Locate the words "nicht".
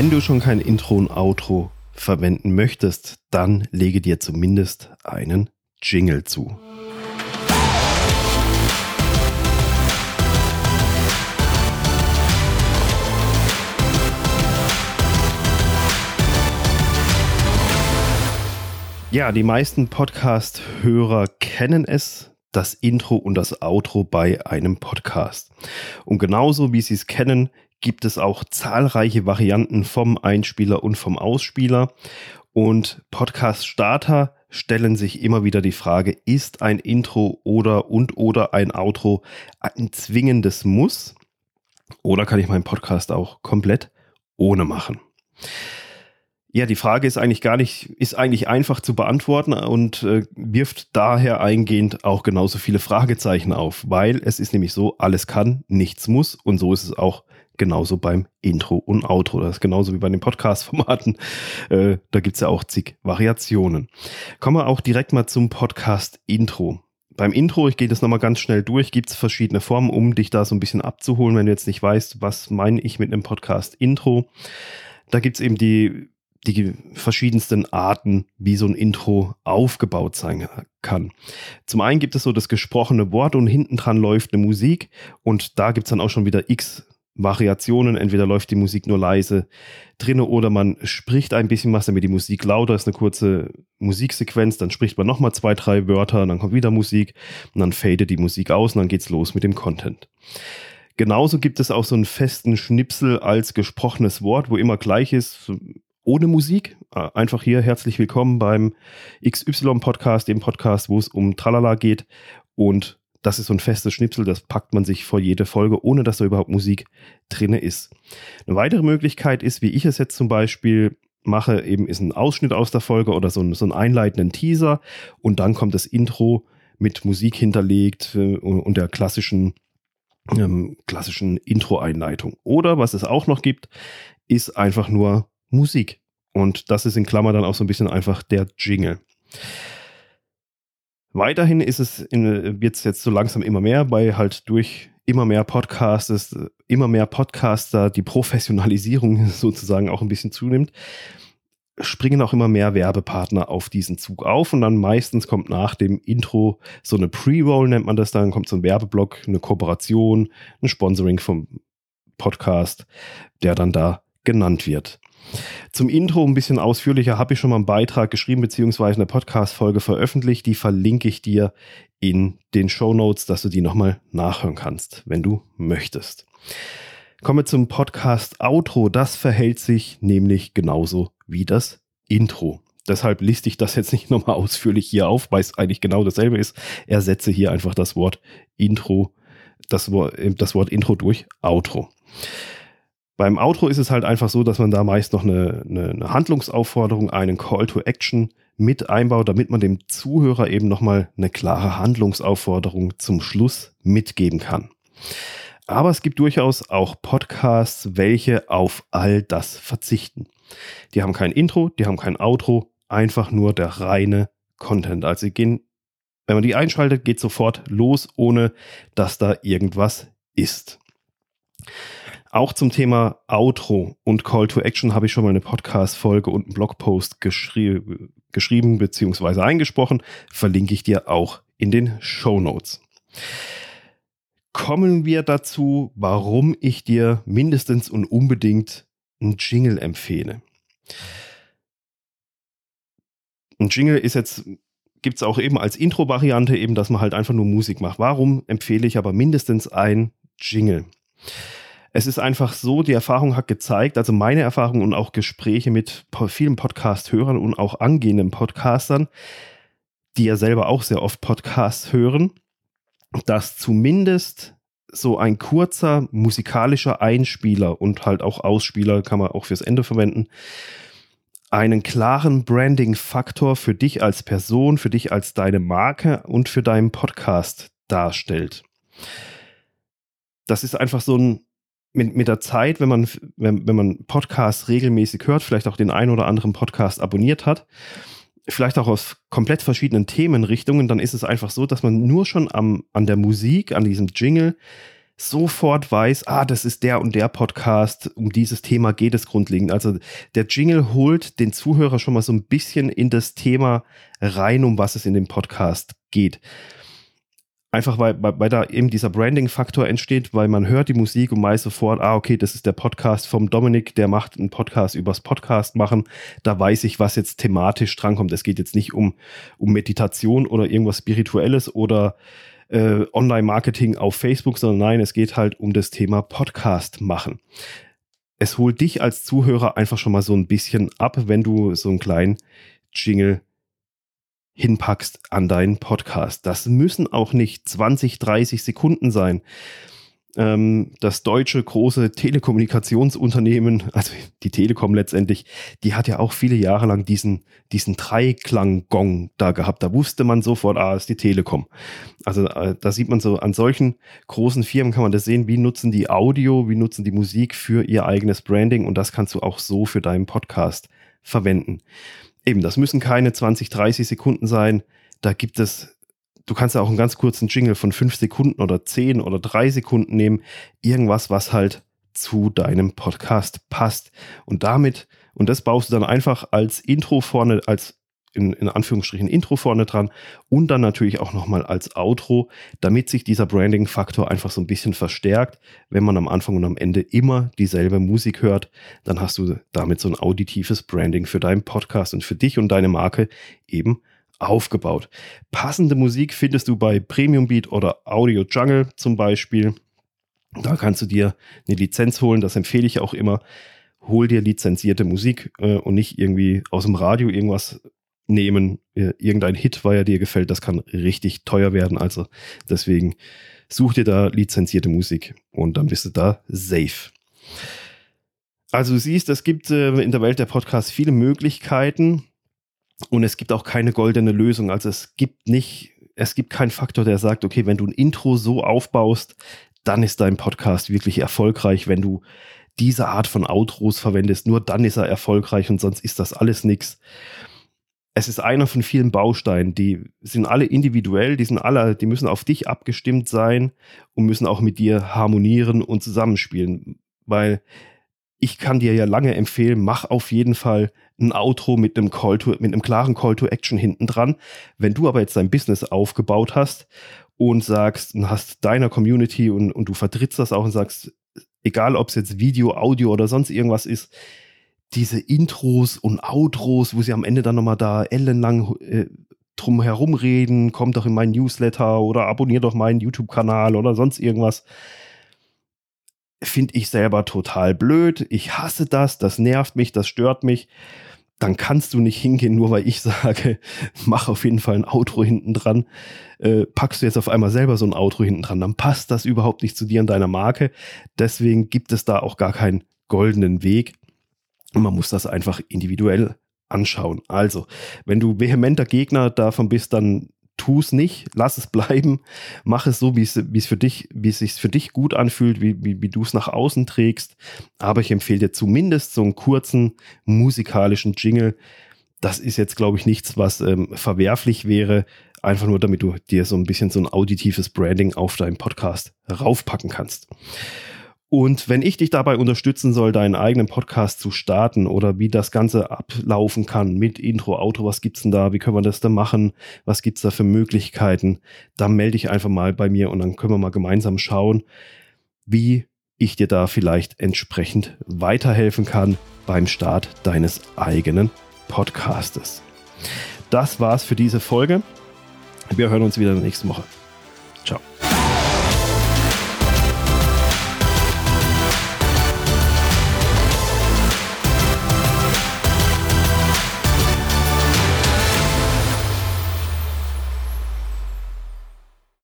47.56-47.90, 71.66-71.82, 183.92-184.10, 318.74-318.92, 337.32-337.68, 405.94-406.18, 425.48-425.92, 482.00-482.16, 489.62-489.76, 500.92-501.26